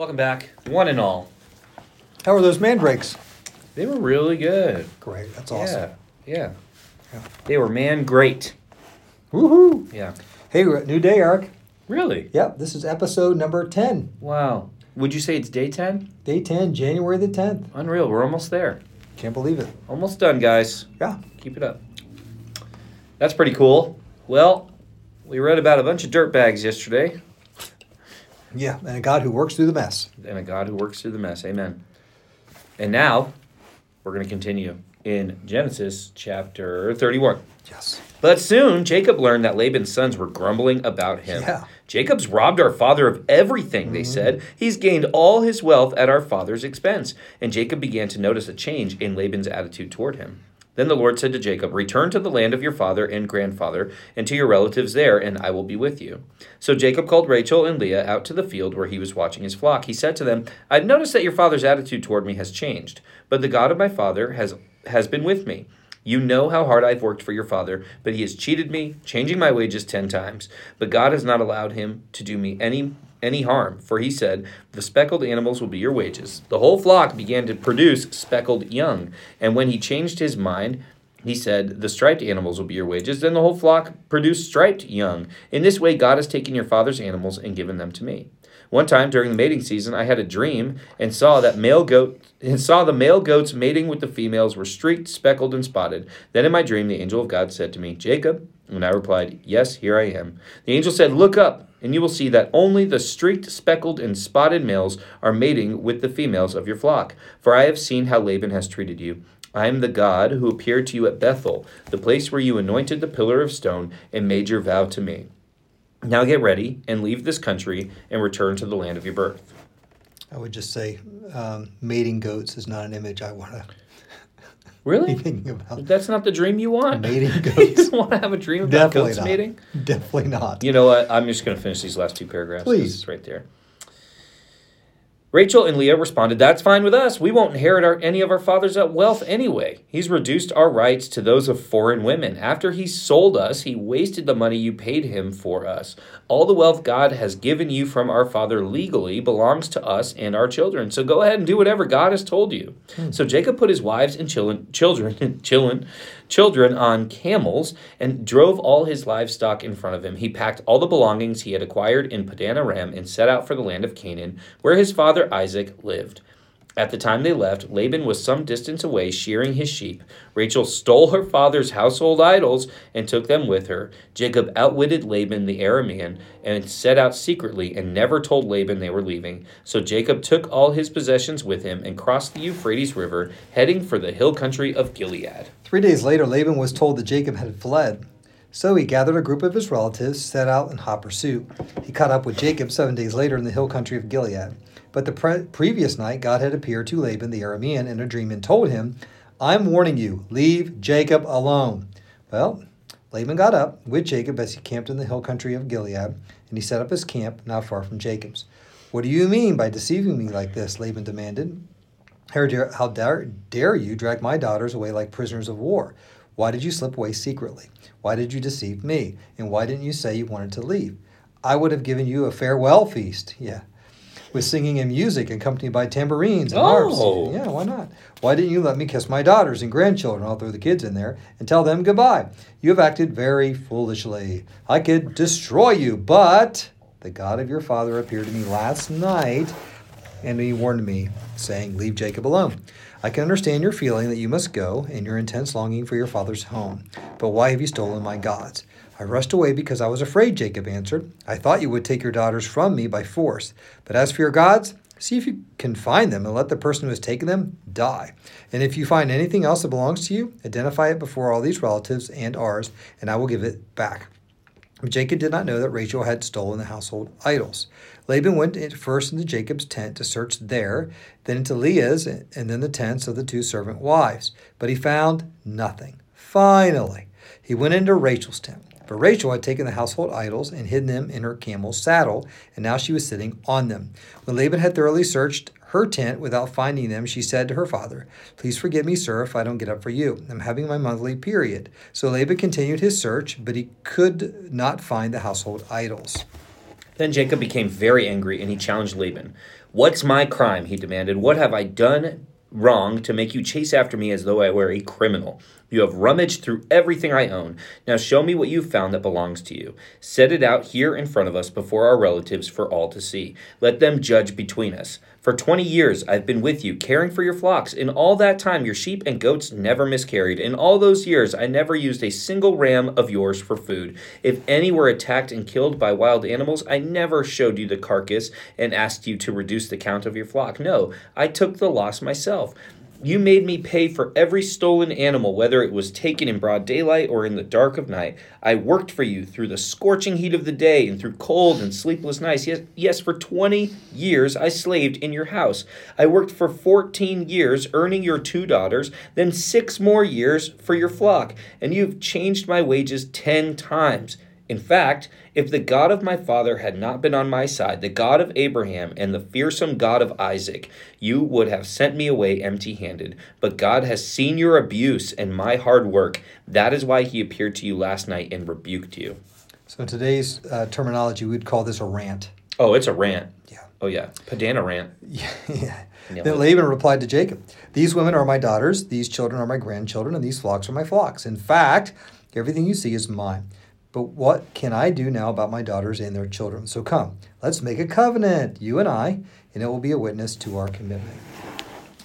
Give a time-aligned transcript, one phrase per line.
[0.00, 1.28] Welcome back, one and all.
[2.24, 3.18] How are those mandrakes?
[3.74, 4.88] They were really good.
[4.98, 5.90] Great, that's awesome.
[6.24, 6.52] Yeah, yeah.
[7.12, 7.22] Yeah.
[7.44, 8.54] They were man great.
[9.30, 9.92] Woohoo!
[9.92, 10.14] Yeah.
[10.48, 11.50] Hey, we're at new day, Eric.
[11.86, 12.30] Really?
[12.32, 14.10] Yep, this is episode number 10.
[14.20, 14.70] Wow.
[14.96, 16.10] Would you say it's day 10?
[16.24, 17.66] Day 10, January the 10th.
[17.74, 18.08] Unreal.
[18.08, 18.80] We're almost there.
[19.18, 19.68] Can't believe it.
[19.86, 20.86] Almost done, guys.
[20.98, 21.18] Yeah.
[21.42, 21.82] Keep it up.
[23.18, 24.00] That's pretty cool.
[24.28, 24.70] Well,
[25.26, 27.20] we read about a bunch of dirt bags yesterday
[28.54, 30.10] Yeah, and a God who works through the mess.
[30.26, 31.44] and a God who works through the mess.
[31.44, 31.84] Amen.
[32.78, 33.32] And now
[34.04, 37.40] we're going to continue in Genesis chapter 31.
[37.70, 38.00] Yes.
[38.20, 41.42] But soon Jacob learned that Laban's sons were grumbling about him.
[41.42, 41.64] Yeah.
[41.86, 44.12] Jacob's robbed our father of everything, they mm-hmm.
[44.12, 44.42] said.
[44.56, 47.14] He's gained all his wealth at our father's expense.
[47.40, 50.40] And Jacob began to notice a change in Laban's attitude toward him.
[50.76, 53.90] Then the Lord said to Jacob, Return to the land of your father and grandfather,
[54.16, 56.22] and to your relatives there, and I will be with you.
[56.58, 59.54] So Jacob called Rachel and Leah out to the field where he was watching his
[59.54, 59.86] flock.
[59.86, 63.40] He said to them, I've noticed that your father's attitude toward me has changed, but
[63.40, 64.54] the God of my father has,
[64.86, 65.66] has been with me.
[66.02, 69.38] You know how hard I've worked for your father, but he has cheated me, changing
[69.38, 70.48] my wages ten times.
[70.78, 74.46] But God has not allowed him to do me any any harm, for he said,
[74.72, 76.42] The speckled animals will be your wages.
[76.48, 80.82] The whole flock began to produce speckled young, and when he changed his mind,
[81.24, 83.20] he said, The striped animals will be your wages.
[83.20, 85.26] Then the whole flock produced striped young.
[85.50, 88.30] In this way, God has taken your father's animals and given them to me.
[88.70, 92.20] One time during the mating season, I had a dream and saw that male goat
[92.40, 96.08] and saw the male goats mating with the females were streaked, speckled, and spotted.
[96.32, 98.48] Then in my dream, the angel of God said to me, Jacob.
[98.68, 100.38] And I replied, Yes, here I am.
[100.64, 104.16] The angel said, Look up, and you will see that only the streaked, speckled, and
[104.16, 107.14] spotted males are mating with the females of your flock.
[107.40, 109.22] For I have seen how Laban has treated you.
[109.54, 113.00] I am the God who appeared to you at Bethel, the place where you anointed
[113.00, 115.26] the pillar of stone and made your vow to me.
[116.02, 119.52] Now get ready and leave this country and return to the land of your birth.
[120.32, 121.00] I would just say
[121.34, 123.64] um, mating goats is not an image I want to
[124.84, 125.14] Really?
[125.14, 125.84] thinking about.
[125.84, 127.02] That's not the dream you want.
[127.02, 127.90] Mating you goats.
[127.90, 129.24] don't want to have a dream about Definitely goats not.
[129.26, 129.58] mating.
[129.84, 130.64] Definitely not.
[130.64, 131.10] You know what?
[131.10, 132.64] I'm just going to finish these last two paragraphs.
[132.64, 132.94] Please.
[132.94, 133.44] It's right there.
[135.32, 137.20] Rachel and Leah responded, That's fine with us.
[137.20, 139.78] We won't inherit our, any of our father's wealth anyway.
[139.86, 142.36] He's reduced our rights to those of foreign women.
[142.36, 145.94] After he sold us, he wasted the money you paid him for us.
[146.26, 150.34] All the wealth God has given you from our father legally belongs to us and
[150.34, 150.90] our children.
[150.90, 152.74] So go ahead and do whatever God has told you.
[152.96, 153.12] Hmm.
[153.12, 155.86] So Jacob put his wives and children, children, children,
[156.30, 160.16] children on camels and drove all his livestock in front of him.
[160.16, 163.54] He packed all the belongings he had acquired in Padan Aram and set out for
[163.54, 166.20] the land of Canaan, where his father Isaac lived.
[166.76, 170.04] At the time they left, Laban was some distance away shearing his sheep.
[170.34, 173.90] Rachel stole her father's household idols and took them with her.
[174.14, 179.02] Jacob outwitted Laban the Aramean and set out secretly and never told Laban they were
[179.02, 179.46] leaving.
[179.64, 183.98] So Jacob took all his possessions with him and crossed the Euphrates River, heading for
[183.98, 185.48] the hill country of Gilead.
[185.64, 188.06] Three days later, Laban was told that Jacob had fled.
[188.52, 191.46] So he gathered a group of his relatives, set out in hot pursuit.
[191.84, 194.56] He caught up with Jacob seven days later in the hill country of Gilead.
[194.92, 198.30] But the pre- previous night, God had appeared to Laban the Aramean in a dream
[198.30, 198.96] and told him,
[199.40, 201.88] I'm warning you, leave Jacob alone.
[202.30, 202.64] Well,
[203.12, 206.18] Laban got up with Jacob as he camped in the hill country of Gilead, and
[206.52, 208.44] he set up his camp not far from Jacob's.
[208.90, 210.80] What do you mean by deceiving me like this?
[210.80, 211.62] Laban demanded.
[212.32, 215.94] How dare, how dare, dare you drag my daughters away like prisoners of war?
[216.36, 217.70] Why did you slip away secretly?
[218.02, 219.16] Why did you deceive me?
[219.38, 220.96] And why didn't you say you wanted to leave?
[221.42, 223.34] I would have given you a farewell feast.
[223.38, 223.62] Yeah.
[224.32, 226.94] With singing and music accompanied by tambourines and harps.
[226.98, 227.32] Oh.
[227.32, 227.90] Yeah, why not?
[228.20, 230.28] Why didn't you let me kiss my daughters and grandchildren?
[230.28, 232.28] I'll throw the kids in there and tell them goodbye.
[232.60, 234.44] You have acted very foolishly.
[234.68, 236.70] I could destroy you, but
[237.00, 239.52] the God of your father appeared to me last night
[240.22, 242.60] and he warned me, saying, Leave Jacob alone.
[243.02, 246.06] I can understand your feeling that you must go and your intense longing for your
[246.06, 246.84] father's home.
[247.16, 248.64] But why have you stolen my gods?
[248.98, 251.10] I rushed away because I was afraid, Jacob answered.
[251.26, 253.54] I thought you would take your daughters from me by force.
[253.86, 256.82] But as for your gods, see if you can find them and let the person
[256.82, 258.12] who has taken them die.
[258.52, 261.62] And if you find anything else that belongs to you, identify it before all these
[261.62, 262.70] relatives and ours,
[263.00, 264.08] and I will give it back.
[264.80, 267.66] But Jacob did not know that Rachel had stolen the household idols.
[268.08, 270.90] Laban went first into Jacob's tent to search there,
[271.24, 274.32] then into Leah's, and then the tents of the two servant wives.
[274.58, 276.00] But he found nothing.
[276.14, 277.08] Finally,
[277.42, 278.62] he went into Rachel's tent.
[278.86, 282.26] For Rachel had taken the household idols and hidden them in her camel's saddle,
[282.56, 283.92] and now she was sitting on them.
[284.24, 288.06] When Laban had thoroughly searched her tent without finding them, she said to her father,
[288.36, 290.24] Please forgive me, sir, if I don't get up for you.
[290.28, 291.70] I'm having my monthly period.
[291.92, 296.24] So Laban continued his search, but he could not find the household idols.
[296.96, 299.34] Then Jacob became very angry and he challenged Laban.
[299.72, 300.66] What's my crime?
[300.66, 301.16] he demanded.
[301.16, 304.70] What have I done wrong to make you chase after me as though I were
[304.70, 305.40] a criminal.
[305.70, 307.56] You have rummaged through everything I own.
[307.86, 309.76] Now show me what you've found that belongs to you.
[310.00, 313.36] Set it out here in front of us before our relatives for all to see.
[313.60, 314.98] Let them judge between us.
[315.20, 317.72] For twenty years I've been with you, caring for your flocks.
[317.72, 320.40] In all that time, your sheep and goats never miscarried.
[320.40, 323.98] In all those years, I never used a single ram of yours for food.
[324.22, 328.30] If any were attacked and killed by wild animals, I never showed you the carcass
[328.58, 330.58] and asked you to reduce the count of your flock.
[330.58, 332.54] No, I took the loss myself.
[333.02, 337.08] You made me pay for every stolen animal, whether it was taken in broad daylight
[337.08, 338.18] or in the dark of night.
[338.42, 341.74] I worked for you through the scorching heat of the day and through cold and
[341.74, 342.46] sleepless nights.
[342.46, 345.64] Yes, yes, for 20 years I slaved in your house.
[345.96, 350.90] I worked for 14 years, earning your two daughters, then six more years for your
[350.90, 354.18] flock, and you've changed my wages 10 times.
[354.50, 357.88] In fact, if the God of my father had not been on my side, the
[357.88, 360.68] God of Abraham and the fearsome God of Isaac,
[360.98, 363.16] you would have sent me away empty handed.
[363.38, 366.20] But God has seen your abuse and my hard work.
[366.48, 369.18] That is why he appeared to you last night and rebuked you.
[369.68, 372.32] So, today's uh, terminology, we'd call this a rant.
[372.58, 373.30] Oh, it's a rant.
[373.46, 373.66] Yeah.
[373.80, 374.08] Oh, yeah.
[374.26, 374.90] Padana rant.
[375.00, 375.30] Yeah.
[375.48, 375.84] yeah.
[376.12, 377.40] Yeah, then Laban replied to Jacob,
[377.74, 380.82] These women are my daughters, these children are my grandchildren, and these flocks are my
[380.82, 381.24] flocks.
[381.24, 381.92] In fact,
[382.34, 383.48] everything you see is mine.
[383.92, 386.66] But what can I do now about my daughters and their children?
[386.66, 389.20] So come, let's make a covenant, you and I,
[389.52, 391.18] and it will be a witness to our commitment.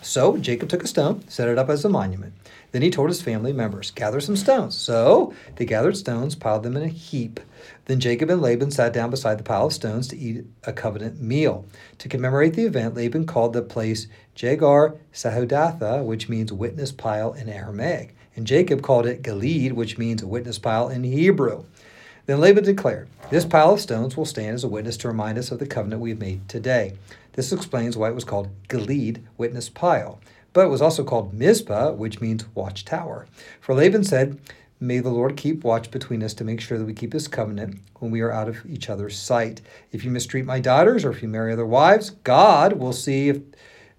[0.02, 2.34] So Jacob took a stone, set it up as a monument.
[2.72, 4.76] Then he told his family members, Gather some stones.
[4.76, 7.40] So they gathered stones, piled them in a heap.
[7.86, 11.22] Then Jacob and Laban sat down beside the pile of stones to eat a covenant
[11.22, 11.66] meal.
[12.00, 17.50] To commemorate the event, Laban called the place Jagar Sahodatha, which means witness pile in
[17.50, 18.16] Aramaic.
[18.36, 21.64] And Jacob called it Gilead, which means a witness pile in Hebrew.
[22.26, 25.52] Then Laban declared, This pile of stones will stand as a witness to remind us
[25.52, 26.94] of the covenant we have made today.
[27.34, 30.20] This explains why it was called Gilead, witness pile.
[30.52, 33.28] But it was also called Mizpah, which means watchtower.
[33.62, 34.40] For Laban said,
[34.80, 37.80] May the Lord keep watch between us to make sure that we keep this covenant
[38.00, 39.62] when we are out of each other's sight.
[39.92, 43.40] If you mistreat my daughters or if you marry other wives, God will see if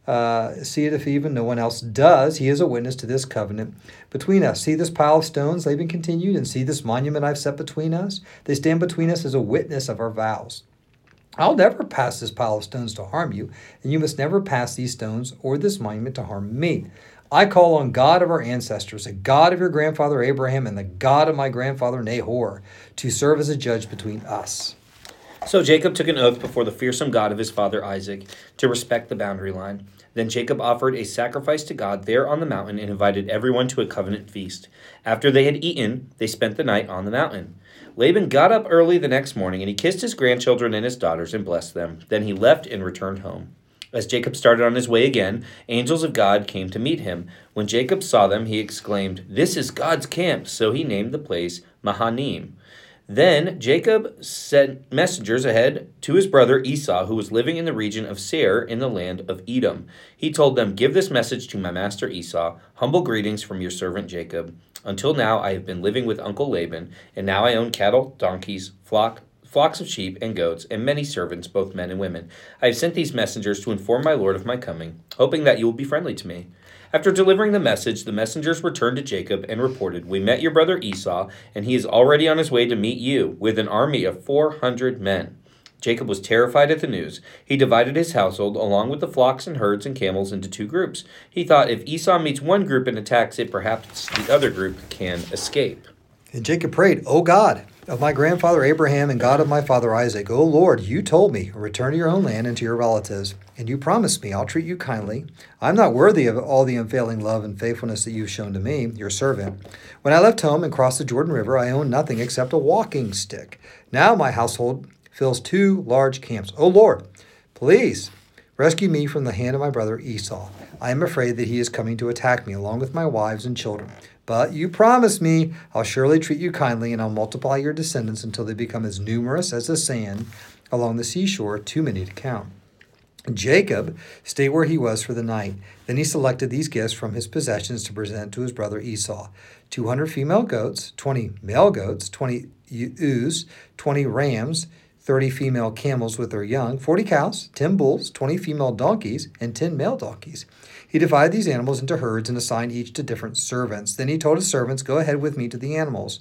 [0.06, 2.38] uh, see it if even no one else does.
[2.38, 3.74] He is a witness to this covenant
[4.10, 4.62] between us.
[4.62, 8.20] See this pile of stones, Laban continued, and see this monument I've set between us?
[8.44, 10.62] They stand between us as a witness of our vows.
[11.38, 13.50] I'll never pass this pile of stones to harm you,
[13.82, 16.86] and you must never pass these stones or this monument to harm me.
[17.30, 20.84] I call on God of our ancestors, the God of your grandfather Abraham, and the
[20.84, 22.62] God of my grandfather Nahor,
[22.96, 24.76] to serve as a judge between us.
[25.46, 28.24] So Jacob took an oath before the fearsome God of his father Isaac
[28.56, 29.86] to respect the boundary line.
[30.14, 33.80] Then Jacob offered a sacrifice to God there on the mountain and invited everyone to
[33.80, 34.68] a covenant feast.
[35.04, 37.54] After they had eaten, they spent the night on the mountain.
[37.96, 41.32] Laban got up early the next morning and he kissed his grandchildren and his daughters
[41.32, 42.00] and blessed them.
[42.08, 43.54] Then he left and returned home.
[43.92, 47.28] As Jacob started on his way again, angels of God came to meet him.
[47.54, 50.48] When Jacob saw them, he exclaimed, This is God's camp.
[50.48, 52.56] So he named the place Mahanaim.
[53.08, 58.04] Then Jacob sent messengers ahead to his brother Esau, who was living in the region
[58.04, 59.86] of Seir in the land of Edom.
[60.16, 64.08] He told them, Give this message to my master Esau Humble greetings from your servant
[64.08, 64.58] Jacob.
[64.84, 68.72] Until now I have been living with Uncle Laban, and now I own cattle, donkeys,
[68.84, 72.28] flock, flocks of sheep and goats, and many servants, both men and women.
[72.60, 75.66] I have sent these messengers to inform my lord of my coming, hoping that you
[75.66, 76.48] will be friendly to me.
[76.92, 80.78] After delivering the message, the messengers returned to Jacob and reported, We met your brother
[80.78, 84.24] Esau, and he is already on his way to meet you with an army of
[84.24, 85.36] four hundred men.
[85.80, 87.20] Jacob was terrified at the news.
[87.44, 91.04] He divided his household, along with the flocks and herds and camels, into two groups.
[91.28, 95.18] He thought if Esau meets one group and attacks it, perhaps the other group can
[95.32, 95.86] escape.
[96.32, 100.28] And Jacob prayed, O God of my grandfather Abraham and God of my father Isaac,
[100.28, 103.68] O Lord, you told me, return to your own land and to your relatives, and
[103.68, 105.26] you promised me, I'll treat you kindly.
[105.60, 108.86] I'm not worthy of all the unfailing love and faithfulness that you've shown to me,
[108.86, 109.64] your servant.
[110.02, 113.12] When I left home and crossed the Jordan River, I owned nothing except a walking
[113.12, 113.60] stick.
[113.92, 116.52] Now my household fills two large camps.
[116.56, 117.06] O Lord,
[117.54, 118.10] please
[118.56, 120.48] rescue me from the hand of my brother Esau.
[120.80, 123.56] I am afraid that he is coming to attack me along with my wives and
[123.56, 123.90] children.
[124.24, 128.44] But you promise me I'll surely treat you kindly, and I'll multiply your descendants until
[128.44, 130.26] they become as numerous as the sand
[130.72, 132.48] along the seashore, too many to count.
[133.32, 135.54] Jacob stayed where he was for the night.
[135.86, 139.28] Then he selected these gifts from his possessions to present to his brother Esau
[139.70, 143.46] 200 female goats, 20 male goats, 20 ewes,
[143.76, 144.68] 20 rams,
[145.06, 149.76] 30 female camels with their young, 40 cows, 10 bulls, 20 female donkeys, and 10
[149.76, 150.46] male donkeys.
[150.88, 153.94] He divided these animals into herds and assigned each to different servants.
[153.94, 156.18] Then he told his servants, Go ahead with me to the animals,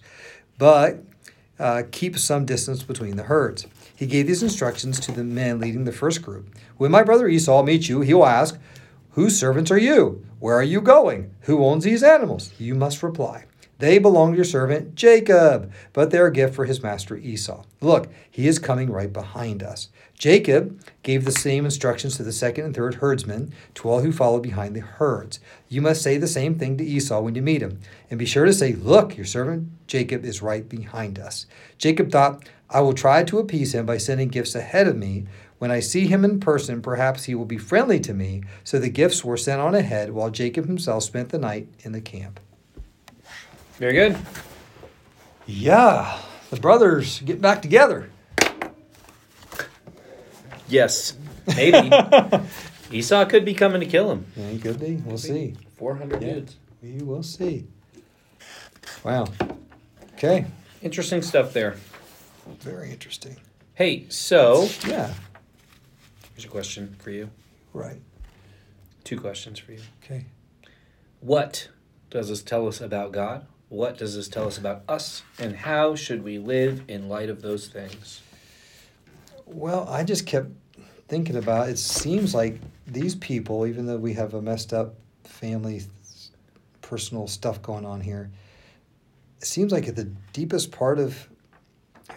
[0.60, 1.04] but
[1.58, 3.66] uh, keep some distance between the herds.
[3.96, 6.56] He gave these instructions to the men leading the first group.
[6.78, 8.60] When my brother Esau meets you, he will ask,
[9.12, 10.24] Whose servants are you?
[10.40, 11.34] Where are you going?
[11.42, 12.52] Who owns these animals?
[12.60, 13.46] You must reply,
[13.78, 17.64] They belong to your servant Jacob, but they're a gift for his master Esau.
[17.82, 19.90] Look, he is coming right behind us.
[20.18, 24.44] Jacob gave the same instructions to the second and third herdsmen, to all who followed
[24.44, 25.42] behind the herds.
[25.68, 28.46] You must say the same thing to Esau when you meet him, and be sure
[28.46, 31.46] to say, Look, your servant Jacob is right behind us.
[31.78, 35.26] Jacob thought, I will try to appease him by sending gifts ahead of me.
[35.60, 38.44] When I see him in person, perhaps he will be friendly to me.
[38.64, 42.02] So the gifts were sent on ahead, while Jacob himself spent the night in the
[42.02, 42.40] camp.
[43.78, 44.18] Very good.
[45.46, 48.10] Yeah, the brothers get back together.
[50.68, 51.16] Yes,
[51.56, 51.92] maybe.
[52.92, 54.26] Esau could be coming to kill him.
[54.36, 54.96] Yeah, he could be.
[55.06, 55.56] We'll see.
[55.78, 56.34] 400 Yeah.
[56.34, 56.56] dudes.
[56.82, 57.68] We will see.
[59.04, 59.28] Wow.
[60.14, 60.46] Okay.
[60.82, 61.76] Interesting stuff there.
[62.62, 63.36] Very interesting.
[63.76, 65.14] Hey, so Yeah.
[66.34, 67.30] here's a question for you.
[67.74, 68.02] Right.
[69.04, 69.82] Two questions for you.
[70.04, 70.26] Okay.
[71.20, 71.68] What
[72.10, 73.46] does this tell us about God?
[73.70, 75.24] What does this tell us about us?
[75.40, 78.22] And how should we live in light of those things?
[79.46, 80.50] Well, I just kept
[81.08, 85.82] thinking about it seems like these people, even though we have a messed up family
[86.82, 88.30] personal stuff going on here,
[89.40, 91.28] it seems like at the deepest part of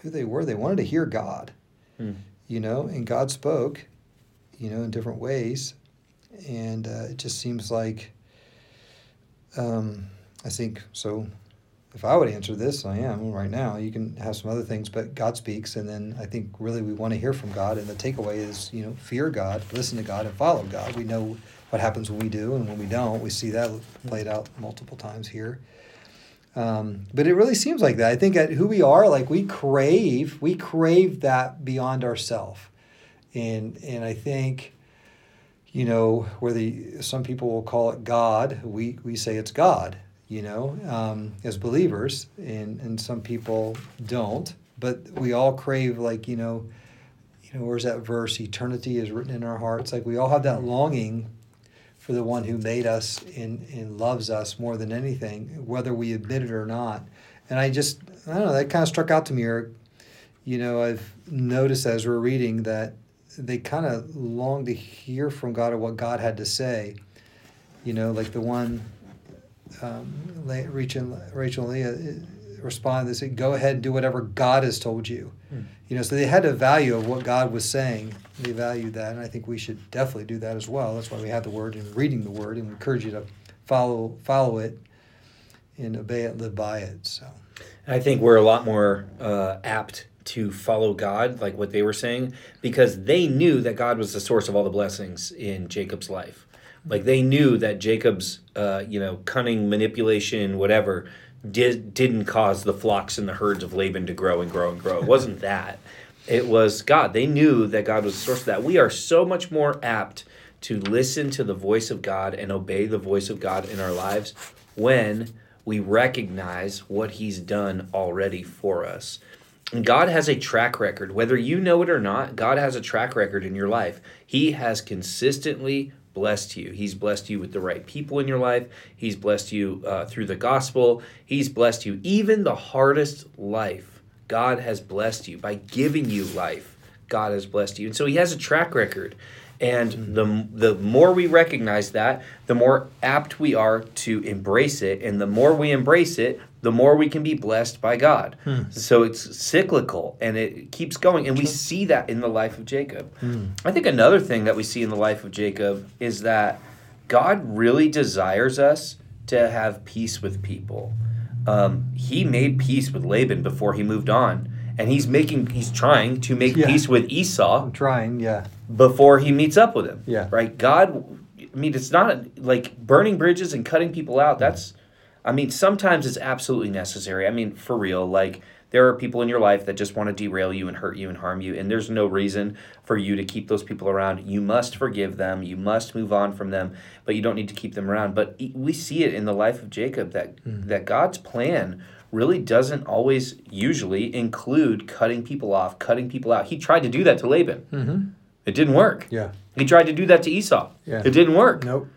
[0.03, 1.53] who they were, they wanted to hear God.
[1.97, 2.13] Hmm.
[2.47, 3.87] You know, and God spoke,
[4.59, 5.75] you know, in different ways.
[6.47, 8.13] And uh, it just seems like
[9.57, 10.07] um,
[10.45, 11.27] I think so.
[11.95, 13.77] If I would answer this, I am right now.
[13.77, 16.93] You can have some other things, but God speaks, and then I think really we
[16.93, 17.79] want to hear from God.
[17.79, 20.95] And the takeaway is, you know, fear God, listen to God, and follow God.
[20.97, 21.37] We know
[21.71, 23.21] what happens when we do and when we don't.
[23.21, 23.71] We see that
[24.07, 25.61] played out multiple times here.
[26.57, 28.11] Um, but it really seems like that.
[28.11, 32.71] I think at who we are, like we crave, we crave that beyond ourself,
[33.33, 34.75] and and I think,
[35.69, 40.43] you know, whether some people will call it God, we we say it's God, you
[40.43, 46.37] know, um, as believers, and and some people don't, but we all crave like you
[46.37, 46.67] know,
[47.43, 48.41] you know, where's that verse?
[48.41, 49.93] Eternity is written in our hearts.
[49.93, 51.31] Like we all have that longing
[51.99, 56.15] for the one who made us and, and loves us more than anything, whether we
[56.15, 57.07] admit it or not.
[57.51, 59.43] And I just, I don't know, that kind of struck out to me.
[59.43, 62.95] You know, I've noticed as we're reading that
[63.37, 66.97] they kind of long to hear from God or what God had to say.
[67.85, 68.83] You know, like the one,
[69.83, 70.13] um,
[70.45, 74.79] Rachel, Rachel and Leah uh, responded, they said, go ahead and do whatever God has
[74.79, 75.33] told you.
[75.51, 75.63] Hmm.
[75.89, 78.15] You know, so they had a value of what God was saying.
[78.41, 80.95] They valued that, and I think we should definitely do that as well.
[80.95, 83.25] That's why we have the Word and reading the Word, and we encourage you to
[83.65, 84.79] follow follow it
[85.79, 87.07] and obey it, live by it.
[87.07, 87.27] So,
[87.87, 91.95] I think we're a lot more uh, apt to follow God, like what they were
[91.95, 96.11] saying, because they knew that God was the source of all the blessings in Jacob's
[96.11, 96.47] life.
[96.89, 101.09] Like they knew that Jacob's, uh, you know, cunning manipulation, whatever,
[101.49, 104.81] did didn't cause the flocks and the herds of Laban to grow and grow and
[104.81, 104.99] grow.
[104.99, 105.79] It wasn't that.
[106.27, 107.13] It was God.
[107.13, 108.63] They knew that God was the source of that.
[108.63, 110.25] We are so much more apt
[110.63, 113.93] to listen to the voice of God and obey the voice of God in our
[113.93, 114.35] lives
[114.75, 115.33] when
[115.65, 119.21] we recognize what He's done already for us.
[119.73, 121.13] And God has a track record.
[121.13, 124.01] Whether you know it or not, God has a track record in your life.
[124.27, 126.73] He has consistently blessed you.
[126.73, 128.69] He's blessed you with the right people in your life.
[128.97, 131.03] He's blessed you uh, through the gospel.
[131.25, 132.01] He's blessed you.
[132.03, 136.77] Even the hardest life, God has blessed you by giving you life.
[137.09, 137.89] God has blessed you.
[137.89, 139.15] And so He has a track record.
[139.61, 145.03] And the, the more we recognize that, the more apt we are to embrace it.
[145.03, 148.37] And the more we embrace it, the more we can be blessed by God.
[148.71, 151.29] So it's cyclical and it keeps going.
[151.29, 153.13] And we see that in the life of Jacob.
[153.65, 156.61] I think another thing that we see in the life of Jacob is that
[157.07, 158.97] God really desires us
[159.29, 160.93] to have peace with people.
[161.47, 164.49] Um, he made peace with Laban before he moved on.
[164.79, 166.67] And he's making, he's trying to make Yeah.
[166.67, 168.45] peace with Esau I'm trying, yeah.
[168.75, 170.03] before he meets up with him.
[170.07, 170.29] Yeah.
[170.31, 170.57] Right?
[170.57, 171.05] God,
[171.41, 174.39] I mean, it's not like burning bridges and cutting people out.
[174.39, 174.75] That's,
[175.29, 177.27] I mean, sometimes it's absolutely necessary.
[177.27, 180.13] I mean, for real, like, there are people in your life that just want to
[180.15, 183.25] derail you and hurt you and harm you, and there's no reason for you to
[183.25, 184.27] keep those people around.
[184.27, 185.43] You must forgive them.
[185.43, 188.15] You must move on from them, but you don't need to keep them around.
[188.15, 192.87] But we see it in the life of Jacob that that God's plan really doesn't
[192.87, 196.47] always usually include cutting people off, cutting people out.
[196.47, 197.67] He tried to do that to Laban.
[197.71, 198.09] Mm-hmm.
[198.47, 199.07] It didn't work.
[199.11, 199.33] Yeah.
[199.57, 200.71] He tried to do that to Esau.
[200.87, 201.03] Yeah.
[201.05, 201.65] It didn't work.
[201.65, 201.89] Nope.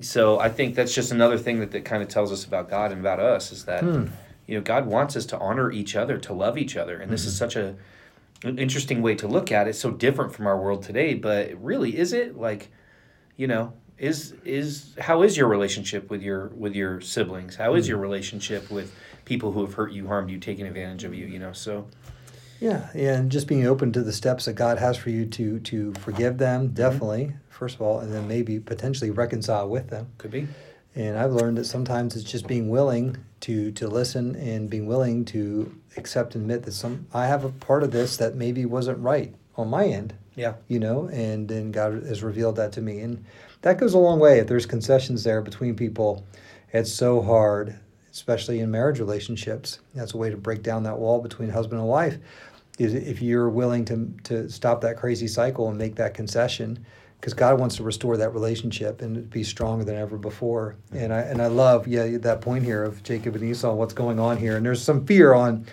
[0.00, 2.92] So I think that's just another thing that, that kind of tells us about God
[2.92, 4.06] and about us is that Hmm.
[4.46, 7.22] you know God wants us to honor each other, to love each other, and this
[7.22, 7.28] Mm-hmm.
[7.28, 7.76] is such a
[8.44, 9.74] an interesting way to look at it.
[9.74, 12.70] So different from our world today, but really, is it like,
[13.36, 17.56] you know, is is how is your relationship with your with your siblings?
[17.56, 21.14] How is your relationship with people who have hurt you, harmed you, taken advantage of
[21.14, 21.26] you?
[21.26, 21.88] You know, so
[22.60, 25.92] Yeah, and just being open to the steps that God has for you to to
[25.94, 26.74] forgive them, mm-hmm.
[26.74, 30.08] definitely, first of all, and then maybe potentially reconcile with them.
[30.18, 30.48] could be.
[30.94, 35.24] And I've learned that sometimes it's just being willing to to listen and being willing
[35.26, 38.98] to accept and admit that some I have a part of this that maybe wasn't
[38.98, 40.54] right on my end, Yeah.
[40.68, 43.00] you know, and then God has revealed that to me.
[43.00, 43.24] And
[43.62, 44.38] that goes a long way.
[44.38, 46.24] If there's concessions there between people,
[46.72, 47.76] it's so hard,
[48.12, 49.80] especially in marriage relationships.
[49.94, 52.18] That's a way to break down that wall between husband and wife.
[52.78, 56.84] Is if you're willing to to stop that crazy cycle and make that concession,
[57.20, 60.76] because God wants to restore that relationship and be stronger than ever before.
[60.92, 64.20] And I and I love yeah that point here of Jacob and Esau, what's going
[64.20, 65.66] on here, and there's some fear on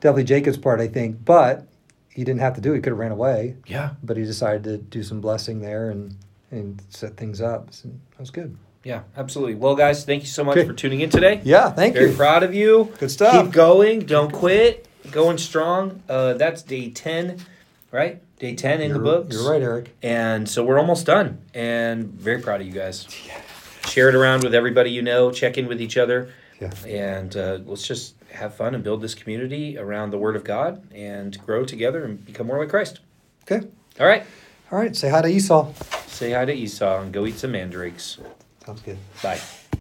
[0.00, 1.66] definitely Jacob's part, I think, but
[2.08, 2.72] he didn't have to do.
[2.72, 2.76] it.
[2.76, 3.90] He could have ran away Yeah.
[4.02, 6.14] but he decided to do some blessing there and
[6.52, 7.72] and set things up.
[7.72, 8.56] So that was good.
[8.84, 9.54] Yeah, absolutely.
[9.56, 10.66] Well, guys, thank you so much Okay.
[10.68, 11.40] for tuning in today.
[11.44, 12.12] Yeah, thank Very you.
[12.12, 12.92] Very proud of you.
[12.98, 13.44] Good stuff.
[13.46, 14.00] Keep going.
[14.00, 14.86] Don't quit.
[15.12, 16.02] Going strong.
[16.08, 17.38] Uh, that's day 10,
[17.90, 18.20] right?
[18.38, 19.36] Day 10 in you're, the books.
[19.36, 19.94] You're right, Eric.
[20.02, 21.42] And so we're almost done.
[21.54, 23.06] And very proud of you guys.
[23.86, 25.30] Share it around with everybody you know.
[25.30, 26.32] Check in with each other.
[26.60, 26.70] Yeah.
[26.86, 30.82] And uh, let's just have fun and build this community around the Word of God
[30.92, 33.00] and grow together and become more like Christ.
[33.44, 33.66] Okay.
[34.00, 34.24] All right.
[34.70, 34.96] All right.
[34.96, 35.72] Say hi to Esau.
[36.06, 38.18] Say hi to Esau and go eat some mandrakes.
[38.64, 38.98] Sounds good.
[39.22, 39.40] Bye.